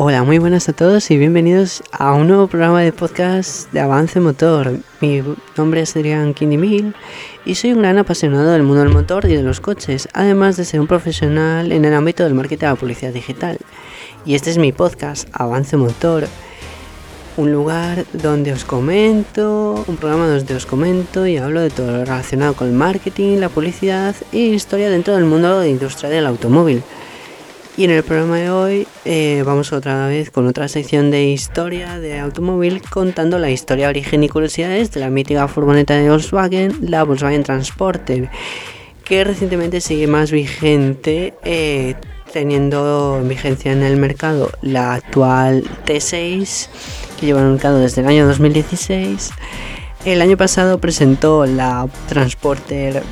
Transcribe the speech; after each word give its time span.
Hola, 0.00 0.22
muy 0.22 0.38
buenas 0.38 0.68
a 0.68 0.72
todos 0.74 1.10
y 1.10 1.18
bienvenidos 1.18 1.82
a 1.90 2.12
un 2.12 2.28
nuevo 2.28 2.46
programa 2.46 2.82
de 2.82 2.92
podcast 2.92 3.68
de 3.72 3.80
Avance 3.80 4.20
Motor. 4.20 4.78
Mi 5.00 5.24
nombre 5.56 5.80
es 5.80 5.96
Adrián 5.96 6.34
Quindimil 6.34 6.94
y 7.44 7.56
soy 7.56 7.72
un 7.72 7.80
gran 7.80 7.98
apasionado 7.98 8.52
del 8.52 8.62
mundo 8.62 8.84
del 8.84 8.92
motor 8.92 9.24
y 9.24 9.34
de 9.34 9.42
los 9.42 9.58
coches, 9.60 10.08
además 10.12 10.56
de 10.56 10.66
ser 10.66 10.78
un 10.78 10.86
profesional 10.86 11.72
en 11.72 11.84
el 11.84 11.94
ámbito 11.94 12.22
del 12.22 12.34
marketing 12.34 12.60
de 12.60 12.66
la 12.66 12.76
publicidad 12.76 13.12
digital. 13.12 13.58
Y 14.24 14.36
este 14.36 14.50
es 14.50 14.58
mi 14.58 14.70
podcast, 14.70 15.28
Avance 15.32 15.76
Motor, 15.76 16.28
un 17.36 17.50
lugar 17.50 18.04
donde 18.12 18.52
os 18.52 18.64
comento, 18.64 19.84
un 19.88 19.96
programa 19.96 20.28
donde 20.28 20.54
os 20.54 20.64
comento 20.64 21.26
y 21.26 21.38
hablo 21.38 21.60
de 21.60 21.70
todo 21.70 21.90
lo 21.90 22.04
relacionado 22.04 22.54
con 22.54 22.68
el 22.68 22.74
marketing, 22.74 23.38
la 23.38 23.48
publicidad 23.48 24.14
y 24.30 24.50
historia 24.50 24.90
dentro 24.90 25.16
del 25.16 25.24
mundo 25.24 25.58
de 25.58 25.66
la 25.66 25.72
industria 25.72 26.08
del 26.08 26.28
automóvil. 26.28 26.84
Y 27.78 27.84
en 27.84 27.92
el 27.92 28.02
programa 28.02 28.38
de 28.38 28.50
hoy 28.50 28.88
eh, 29.04 29.44
vamos 29.46 29.72
otra 29.72 30.08
vez 30.08 30.32
con 30.32 30.48
otra 30.48 30.66
sección 30.66 31.12
de 31.12 31.26
historia 31.26 32.00
de 32.00 32.18
automóvil 32.18 32.82
contando 32.82 33.38
la 33.38 33.52
historia, 33.52 33.88
origen 33.88 34.24
y 34.24 34.28
curiosidades 34.28 34.90
de 34.90 34.98
la 34.98 35.10
mítica 35.10 35.46
furgoneta 35.46 35.94
de 35.94 36.10
Volkswagen, 36.10 36.76
la 36.80 37.04
Volkswagen 37.04 37.44
Transporter, 37.44 38.30
que 39.04 39.22
recientemente 39.22 39.80
sigue 39.80 40.08
más 40.08 40.32
vigente, 40.32 41.34
eh, 41.44 41.94
teniendo 42.32 43.22
vigencia 43.22 43.70
en 43.70 43.84
el 43.84 43.96
mercado 43.96 44.50
la 44.60 44.94
actual 44.94 45.62
T6, 45.86 46.70
que 47.20 47.26
lleva 47.26 47.38
en 47.38 47.46
el 47.46 47.52
mercado 47.52 47.78
desde 47.78 48.00
el 48.00 48.08
año 48.08 48.26
2016. 48.26 49.30
El 50.04 50.20
año 50.20 50.36
pasado 50.36 50.80
presentó 50.80 51.46
la 51.46 51.86
Transporter 52.08 53.04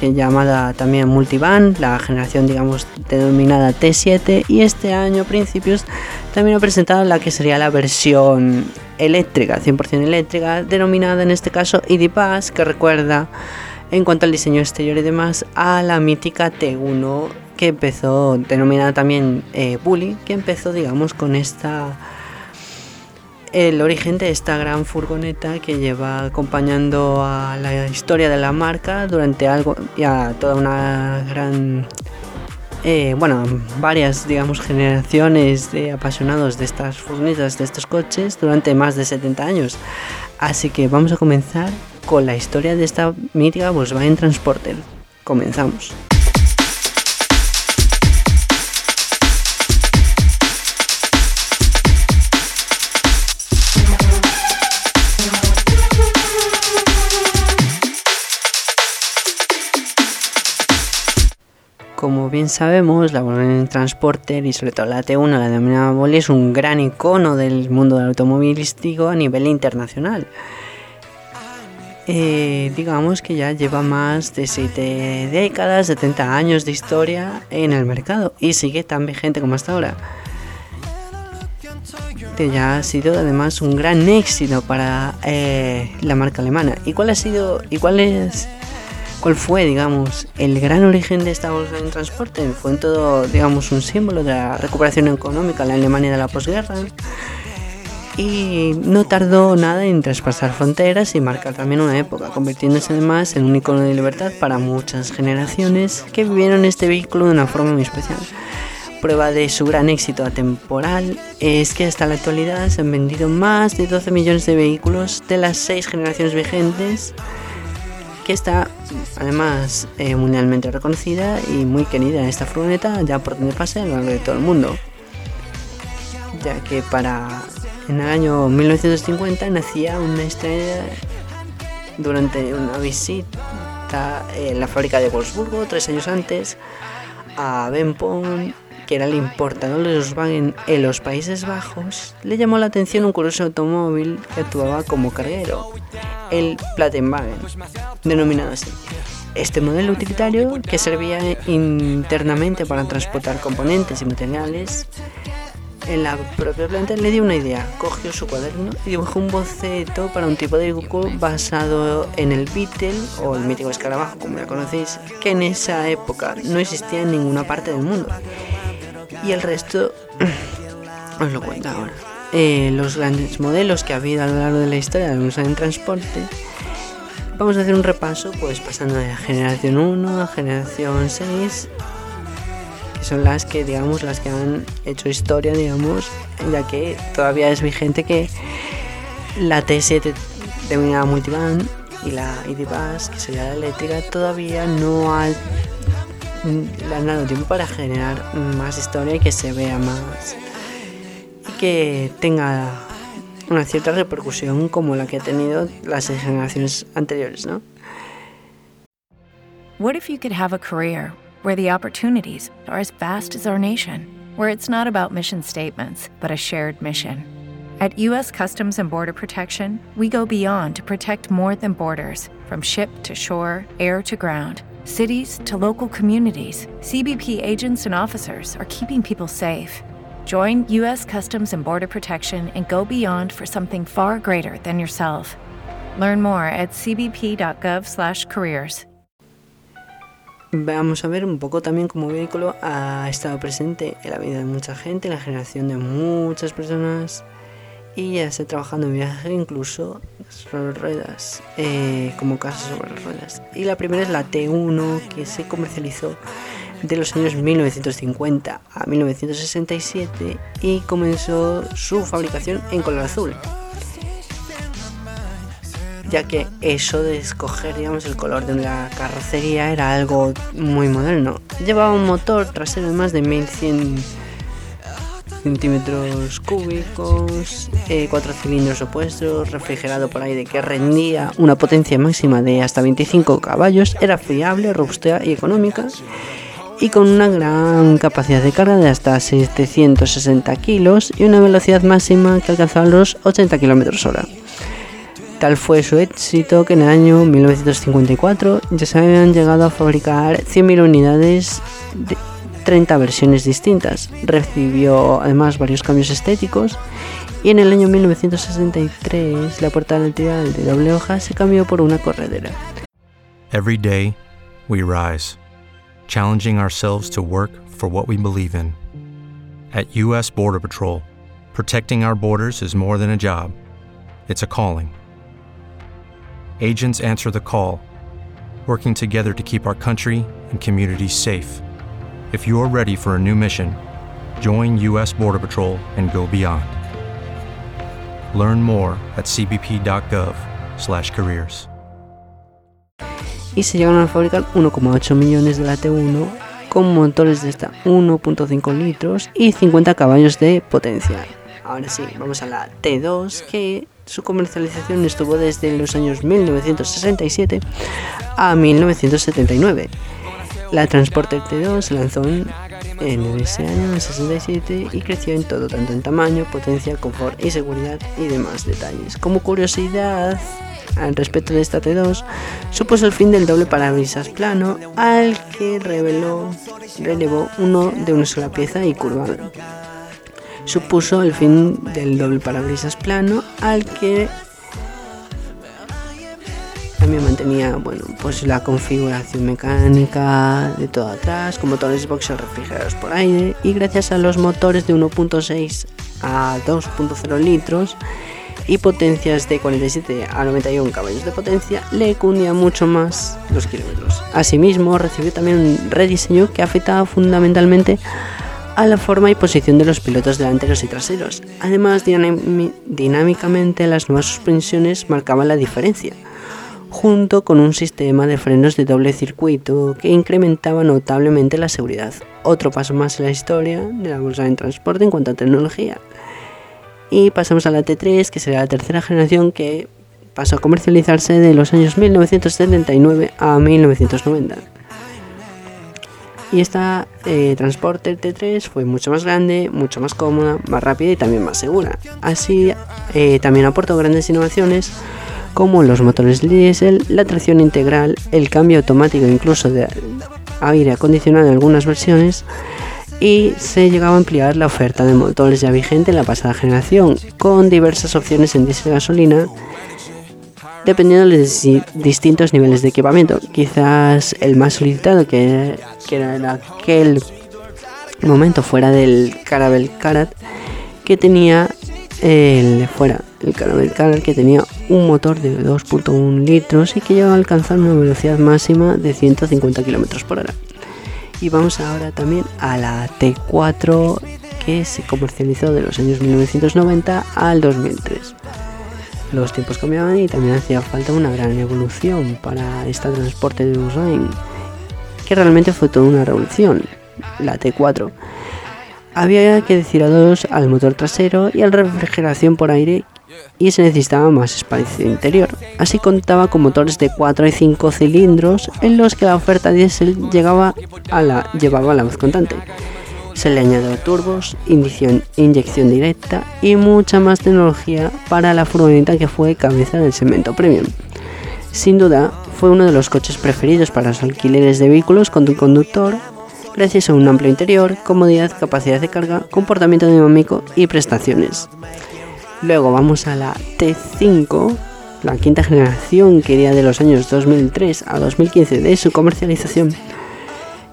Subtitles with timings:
[0.00, 5.84] que llamada también Multivan, la generación digamos denominada T7 y este año principios
[6.32, 8.64] también ha presentado la que sería la versión
[8.96, 13.28] eléctrica, 100% eléctrica, denominada en este caso ID Pass, que recuerda
[13.90, 17.28] en cuanto al diseño exterior y demás a la mítica T1
[17.58, 21.98] que empezó, denominada también eh, Bully, que empezó digamos con esta
[23.52, 29.06] el origen de esta gran furgoneta que lleva acompañando a la historia de la marca
[29.06, 31.86] durante algo ya toda una gran
[32.84, 33.42] eh, bueno
[33.80, 39.44] varias digamos generaciones de apasionados de estas furgonetas de estos coches durante más de 70
[39.44, 39.76] años.
[40.38, 41.70] Así que vamos a comenzar
[42.06, 44.76] con la historia de esta mítica Volkswagen Transporter
[45.24, 45.92] comenzamos
[62.00, 66.28] Como bien sabemos, la Volkswagen Transporter y sobre todo la T1, la denominada Volkswagen, es
[66.30, 70.26] un gran icono del mundo del automovilístico a nivel internacional.
[72.06, 77.84] Eh, digamos que ya lleva más de 7 décadas, 70 años de historia en el
[77.84, 79.94] mercado y sigue tan vigente como hasta ahora.
[82.34, 86.76] Que ya ha sido además un gran éxito para eh, la marca alemana.
[86.86, 88.48] ¿Y cuál ha sido, y cuál es
[89.20, 92.48] ¿Cuál fue, digamos, el gran origen de esta Volkswagen Transporte?
[92.52, 96.26] Fue en todo, digamos, un símbolo de la recuperación económica en la Alemania de la
[96.26, 96.74] posguerra.
[98.16, 103.44] Y no tardó nada en traspasar fronteras y marcar también una época, convirtiéndose además en
[103.44, 107.82] un icono de libertad para muchas generaciones que vivieron este vehículo de una forma muy
[107.82, 108.18] especial.
[109.02, 113.76] Prueba de su gran éxito atemporal es que hasta la actualidad se han vendido más
[113.76, 117.14] de 12 millones de vehículos de las 6 generaciones vigentes
[118.32, 118.68] está
[119.16, 123.96] además eh, mundialmente reconocida y muy querida esta furgoneta ya por donde pase a lo
[123.96, 124.76] largo de todo el mundo.
[126.44, 127.42] Ya que para
[127.88, 130.84] en el año 1950 nacía una estrella
[131.98, 136.56] durante una visita en la fábrica de Wolfsburgo tres años antes
[137.36, 138.52] a Ben Pong
[138.90, 143.12] que era el importador de Volkswagen en los Países Bajos, le llamó la atención un
[143.12, 145.70] curioso automóvil que actuaba como carguero,
[146.32, 147.36] el Plattenwagen,
[148.02, 148.68] denominado así.
[149.36, 154.88] Este modelo utilitario, que servía internamente para transportar componentes y materiales,
[155.86, 157.64] en la propia planta le dio una idea.
[157.78, 162.46] Cogió su cuaderno y dibujó un boceto para un tipo de dibujo basado en el
[162.46, 167.12] Beetle o el mítico escarabajo, como ya conocéis, que en esa época no existía en
[167.12, 168.08] ninguna parte del mundo
[169.24, 169.92] y el resto
[171.20, 171.92] os lo cuento ahora.
[172.32, 175.36] Eh, los grandes modelos que ha habido a lo largo de la historia de los
[175.38, 176.26] en transporte.
[177.36, 181.68] Vamos a hacer un repaso, pues pasando de la generación 1 a generación 6,
[182.98, 186.06] que son las que, digamos, las que han hecho historia, digamos,
[186.52, 188.28] ya que todavía es vigente que
[189.38, 190.12] la T7
[190.68, 191.66] denominada multivan
[192.04, 192.66] y la ID
[193.10, 195.28] que sería la eléctrica, todavía no ha
[196.44, 200.36] le han dado tiempo para generar más historia y que se vea más
[201.48, 202.70] y que tenga
[203.50, 207.60] una cierta repercusión como la que ha tenido las generaciones anteriores, ¿no?
[209.78, 213.58] What if you could have a career where the opportunities are as vast as our
[213.58, 214.06] nation,
[214.36, 217.24] where it's not about mission statements, but a shared mission.
[217.80, 218.30] At U.S.
[218.30, 223.14] Customs and Border Protection, we go beyond to protect more than borders from ship to
[223.14, 226.66] shore, air to ground, cities to local communities.
[226.80, 229.82] CBP agents and officers are keeping people safe.
[230.26, 231.06] Join U.S.
[231.06, 235.34] Customs and Border Protection and go beyond for something far greater than yourself.
[235.98, 238.84] Learn more at cbp.gov/careers.
[240.52, 244.44] Vamos a ver un poco también como vehículo ha estado presente en la vida de
[244.44, 247.24] mucha gente, en la generación de muchas personas
[247.96, 253.42] y ya está trabajando en viaje incluso sobre ruedas, eh, como casas sobre ruedas.
[253.54, 256.16] Y la primera es la T1 que se comercializó
[256.82, 263.34] de los años 1950 a 1967 y comenzó su fabricación en color azul
[266.10, 271.40] ya que eso de escoger digamos, el color de la carrocería era algo muy moderno.
[271.64, 274.02] Llevaba un motor trasero de más de 1100
[275.42, 282.62] centímetros cúbicos, eh, cuatro cilindros opuestos, refrigerado por aire que rendía una potencia máxima de
[282.62, 285.86] hasta 25 caballos, era fiable, robusta y económica
[286.80, 292.40] y con una gran capacidad de carga de hasta 760 kilos y una velocidad máxima
[292.40, 294.24] que alcanzaba los 80 km hora.
[295.38, 300.42] Tal fue su éxito que en el año 1954 ya se habían llegado a fabricar
[300.44, 301.62] 100.000 unidades
[301.94, 302.16] de
[302.64, 304.10] 30 versiones distintas.
[304.22, 306.78] Recibió además varios cambios estéticos
[307.42, 311.98] y en el año 1963 la puerta lateral de doble hoja se cambió por una
[311.98, 312.50] corredera.
[313.52, 314.14] Every day
[314.68, 315.36] we rise,
[316.06, 318.74] challenging ourselves to work for what we believe in.
[319.72, 321.02] At US Border Patrol,
[321.52, 323.52] protecting our borders is more than a job.
[324.28, 324.90] It's a calling.
[326.60, 327.80] agents answer the call,
[328.66, 331.60] working together to keep our country and communities safe.
[332.32, 333.74] If you're ready for a new mission,
[334.40, 335.12] join U.S.
[335.12, 336.62] Border Patrol and go beyond.
[338.36, 341.68] Learn more at cbp.gov/careers.
[343.56, 346.28] Y se llegaron a fabricar 1,8 millones de la T1
[346.68, 351.26] con motores de hasta 1.5 litros y 50 caballos de potencia.
[351.64, 357.58] Ahora sí, vamos a la T2 que su comercialización estuvo desde los años 1967
[358.36, 359.90] a 1979.
[360.72, 362.46] La Transporter T2 se lanzó en,
[363.40, 367.98] ese año, en 67, y creció en todo, tanto en tamaño, potencia, confort y seguridad
[368.16, 369.16] y demás detalles.
[369.16, 370.40] Como curiosidad,
[370.96, 372.24] al respecto de esta T2,
[372.70, 376.50] supuso el fin del doble parabrisas plano al que reveló,
[376.98, 379.50] relevó uno de una sola pieza y curvado
[380.64, 384.28] supuso el fin del doble parabrisas plano al que
[387.00, 393.12] también mantenía bueno pues la configuración mecánica de todo atrás con motores boxer refrigerados por
[393.12, 395.86] aire y gracias a los motores de 1.6
[396.22, 397.96] a 2.0 litros
[398.66, 404.22] y potencias de 47 a 91 caballos de potencia le cundía mucho más los kilómetros.
[404.34, 407.98] Asimismo recibió también un rediseño que afectaba fundamentalmente
[408.76, 411.42] a la forma y posición de los pilotos delanteros y traseros.
[411.60, 416.14] Además, dinámicamente las nuevas suspensiones marcaban la diferencia,
[416.90, 422.12] junto con un sistema de frenos de doble circuito que incrementaba notablemente la seguridad.
[422.42, 425.98] Otro paso más en la historia de la bolsa en transporte en cuanto a tecnología.
[427.10, 429.88] Y pasamos a la T3, que será la tercera generación que
[430.34, 434.56] pasó a comercializarse de los años 1979 a 1990
[436.52, 441.16] y esta eh, Transporter T3 fue mucho más grande, mucho más cómoda, más rápida y
[441.16, 441.98] también más segura.
[442.22, 442.72] Así
[443.14, 444.92] eh, también aportó grandes innovaciones
[445.54, 449.88] como los motores diésel, la tracción integral, el cambio automático incluso de
[450.60, 452.44] aire acondicionado en algunas versiones
[453.20, 457.16] y se llegaba a ampliar la oferta de motores ya vigente en la pasada generación
[457.38, 459.46] con diversas opciones en diésel y gasolina
[460.84, 463.38] dependiendo de distintos niveles de equipamiento.
[463.52, 465.78] Quizás el más solicitado, que,
[466.10, 467.22] era en aquel
[468.22, 470.32] momento fuera del Caravel Carat,
[471.04, 471.68] que tenía
[472.22, 477.34] el fuera el Caravel Carat que tenía un motor de 2.1 litros y que llegaba
[477.34, 480.54] a alcanzar una velocidad máxima de 150 km por hora.
[481.40, 484.20] Y vamos ahora también a la T4
[484.64, 488.34] que se comercializó de los años 1990 al 2003
[489.32, 494.28] los tiempos cambiaban y también hacía falta una gran evolución para este transporte de Usain,
[495.26, 496.82] que realmente fue toda una revolución,
[497.38, 498.10] la T4.
[499.14, 503.04] Había que decir adiós al motor trasero y a la refrigeración por aire
[503.58, 505.48] y se necesitaba más espacio interior.
[505.78, 510.30] Así contaba con motores de 4 y 5 cilindros en los que la oferta diésel
[510.30, 510.74] llegaba
[511.10, 512.56] a la, llevaba a la voz constante
[513.34, 515.22] Se le añadió turbos, inyección,
[515.90, 520.86] directa y mucha más tecnología para la furgoneta que fue cabeza del segmento premium.
[521.72, 525.54] Sin duda, fue uno de los coches preferidos para los alquileres de vehículos con un
[525.54, 526.16] conductor,
[526.74, 531.68] gracias a un amplio interior, comodidad, capacidad de carga, comportamiento dinámico y prestaciones.
[532.62, 534.76] Luego vamos a la T5,
[535.22, 539.94] la quinta generación que iría de los años 2003 a 2015 de su comercialización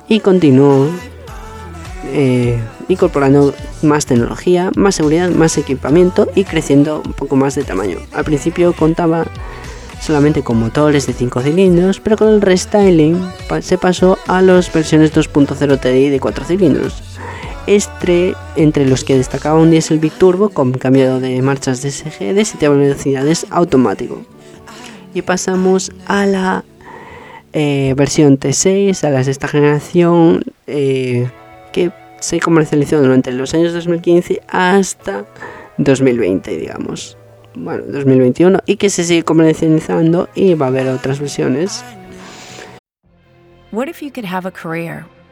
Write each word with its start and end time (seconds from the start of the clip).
y 0.08 0.22
continuó 0.22 0.88
eh, 2.14 2.58
incorporando 2.88 3.54
más 3.82 4.06
tecnología, 4.06 4.72
más 4.76 4.96
seguridad, 4.96 5.30
más 5.30 5.58
equipamiento 5.58 6.30
y 6.36 6.46
creciendo 6.46 7.02
un 7.06 7.14
poco 7.14 7.36
más 7.36 7.56
de 7.56 7.64
tamaño. 7.64 7.98
Al 8.14 8.24
principio 8.24 8.72
contaba 8.72 9.26
solamente 10.00 10.44
con 10.44 10.58
motores 10.60 11.06
de 11.06 11.14
5 11.14 11.42
cilindros, 11.42 12.00
pero 12.00 12.16
con 12.16 12.30
el 12.30 12.42
restyling 12.42 13.22
se 13.62 13.78
pasó 13.78 14.18
a 14.28 14.42
las 14.42 14.72
versiones 14.72 15.14
2.0 15.14 15.80
TDI 15.80 16.10
de 16.10 16.20
4 16.22 16.46
cilindros. 16.46 17.04
Este, 17.68 18.34
entre 18.56 18.88
los 18.88 19.04
que 19.04 19.18
destacaba 19.18 19.60
un 19.60 19.72
diesel 19.72 20.00
biturbo 20.00 20.50
con 20.50 20.72
cambio 20.72 21.20
de 21.20 21.42
marchas 21.42 21.82
DSG 21.84 22.34
de 22.34 22.46
7 22.46 22.70
velocidades 22.70 23.46
automático. 23.50 24.26
Y 25.14 25.22
pasamos 25.22 25.92
a 26.06 26.26
la 26.26 26.64
eh, 27.54 27.94
versión 27.98 28.40
T6, 28.40 29.04
a 29.04 29.10
la 29.10 29.24
sexta 29.24 29.48
generación, 29.48 30.44
eh, 30.66 31.30
que 31.74 31.92
se 32.20 32.40
comercializó 32.40 33.02
durante 33.02 33.32
los 33.32 33.54
años 33.54 33.74
2015 33.74 34.42
hasta 34.48 35.26
2020, 35.78 36.58
digamos 36.58 37.18
bueno, 37.58 37.84
2021 37.88 38.60
y 38.66 38.78
que 38.78 38.90
se 38.90 39.04
sigue 39.04 39.24
comercializando 39.24 40.30
y 40.36 40.54
va 40.54 40.68
a 40.68 40.70
haber 40.70 40.88
otras 40.88 41.20
versiones. 41.20 41.84
What 43.72 43.88
if 43.88 44.02
you 44.02 44.12
could 44.12 44.26
have 44.26 44.48
a 44.48 44.52
career 44.52 45.06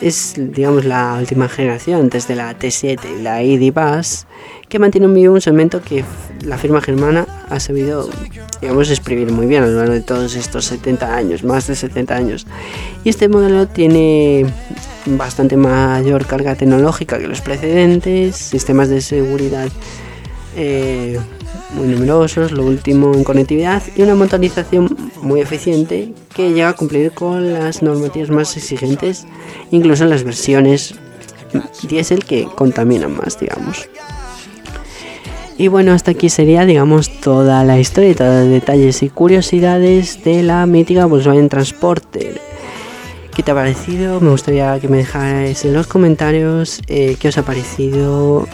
Es, 0.00 0.34
digamos, 0.36 0.84
la 0.84 1.16
última 1.18 1.48
generación 1.48 2.08
desde 2.08 2.34
la 2.34 2.58
T7 2.58 2.98
y 3.18 3.22
la 3.22 3.42
ID 3.42 3.72
Bus 3.72 4.26
que 4.68 4.78
mantiene 4.78 5.06
vivo 5.06 5.34
un 5.34 5.40
segmento 5.40 5.80
que 5.80 6.04
la 6.44 6.58
firma 6.58 6.80
germana 6.80 7.26
ha 7.48 7.60
sabido, 7.60 8.10
digamos, 8.60 8.90
exprimir 8.90 9.30
muy 9.30 9.46
bien 9.46 9.62
a 9.62 9.66
lo 9.66 9.76
largo 9.76 9.92
de 9.92 10.00
todos 10.00 10.34
estos 10.34 10.64
70 10.64 11.14
años, 11.14 11.44
más 11.44 11.68
de 11.68 11.76
70 11.76 12.16
años. 12.16 12.46
Y 13.04 13.08
este 13.08 13.28
modelo 13.28 13.68
tiene 13.68 14.46
bastante 15.06 15.56
mayor 15.56 16.26
carga 16.26 16.56
tecnológica 16.56 17.18
que 17.18 17.28
los 17.28 17.40
precedentes, 17.40 18.34
sistemas 18.34 18.88
de 18.88 19.00
seguridad 19.00 19.68
eh, 20.56 21.20
muy 21.74 21.86
numerosos, 21.86 22.50
lo 22.50 22.64
último 22.64 23.14
en 23.14 23.22
conectividad 23.22 23.82
y 23.94 24.02
una 24.02 24.14
motorización 24.16 25.03
muy 25.24 25.40
eficiente 25.40 26.12
que 26.34 26.52
llega 26.52 26.70
a 26.70 26.72
cumplir 26.74 27.12
con 27.12 27.52
las 27.52 27.82
normativas 27.82 28.30
más 28.30 28.56
exigentes, 28.56 29.26
incluso 29.70 30.04
en 30.04 30.10
las 30.10 30.24
versiones 30.24 30.94
diésel 31.88 32.24
que 32.24 32.44
contaminan 32.44 33.16
más, 33.16 33.38
digamos. 33.38 33.88
Y 35.56 35.68
bueno, 35.68 35.92
hasta 35.92 36.10
aquí 36.10 36.28
sería, 36.28 36.66
digamos, 36.66 37.20
toda 37.20 37.62
la 37.62 37.78
historia 37.78 38.10
y 38.10 38.14
todos 38.14 38.44
los 38.44 38.50
detalles 38.50 39.02
y 39.02 39.08
curiosidades 39.08 40.24
de 40.24 40.42
la 40.42 40.66
mítica 40.66 41.06
Volkswagen 41.06 41.48
Transporter. 41.48 42.40
¿Qué 43.34 43.42
te 43.42 43.52
ha 43.52 43.54
parecido? 43.54 44.20
Me 44.20 44.30
gustaría 44.30 44.78
que 44.80 44.88
me 44.88 44.98
dejáis 44.98 45.64
en 45.64 45.74
los 45.74 45.86
comentarios 45.86 46.80
eh, 46.88 47.16
qué 47.18 47.28
os 47.28 47.38
ha 47.38 47.42
parecido 47.44 48.46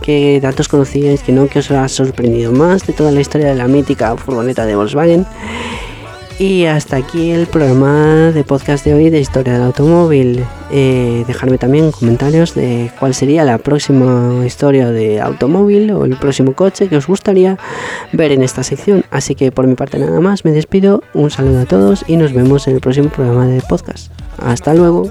qué 0.00 0.40
datos 0.40 0.68
conocíais 0.68 1.22
que 1.22 1.32
no, 1.32 1.46
que 1.48 1.58
os 1.58 1.70
ha 1.70 1.86
sorprendido 1.88 2.52
más 2.52 2.86
de 2.86 2.92
toda 2.92 3.12
la 3.12 3.20
historia 3.20 3.48
de 3.48 3.54
la 3.54 3.68
mítica 3.68 4.16
furgoneta 4.16 4.64
de 4.64 4.76
Volkswagen. 4.76 5.26
Y 6.40 6.64
hasta 6.64 6.96
aquí 6.96 7.32
el 7.32 7.46
programa 7.46 8.32
de 8.32 8.44
podcast 8.44 8.82
de 8.86 8.94
hoy 8.94 9.10
de 9.10 9.20
historia 9.20 9.52
del 9.52 9.62
automóvil. 9.62 10.42
Eh, 10.72 11.22
dejarme 11.26 11.58
también 11.58 11.92
comentarios 11.92 12.54
de 12.54 12.90
cuál 12.98 13.14
sería 13.14 13.44
la 13.44 13.58
próxima 13.58 14.46
historia 14.46 14.90
de 14.90 15.20
automóvil 15.20 15.90
o 15.90 16.06
el 16.06 16.16
próximo 16.16 16.54
coche 16.54 16.88
que 16.88 16.96
os 16.96 17.06
gustaría 17.06 17.58
ver 18.14 18.32
en 18.32 18.42
esta 18.42 18.62
sección. 18.62 19.04
Así 19.10 19.34
que 19.34 19.52
por 19.52 19.66
mi 19.66 19.74
parte 19.74 19.98
nada 19.98 20.18
más, 20.20 20.46
me 20.46 20.52
despido, 20.52 21.02
un 21.12 21.30
saludo 21.30 21.60
a 21.60 21.66
todos 21.66 22.06
y 22.08 22.16
nos 22.16 22.32
vemos 22.32 22.66
en 22.68 22.76
el 22.76 22.80
próximo 22.80 23.10
programa 23.10 23.46
de 23.46 23.60
podcast. 23.60 24.10
Hasta 24.38 24.72
luego. 24.72 25.10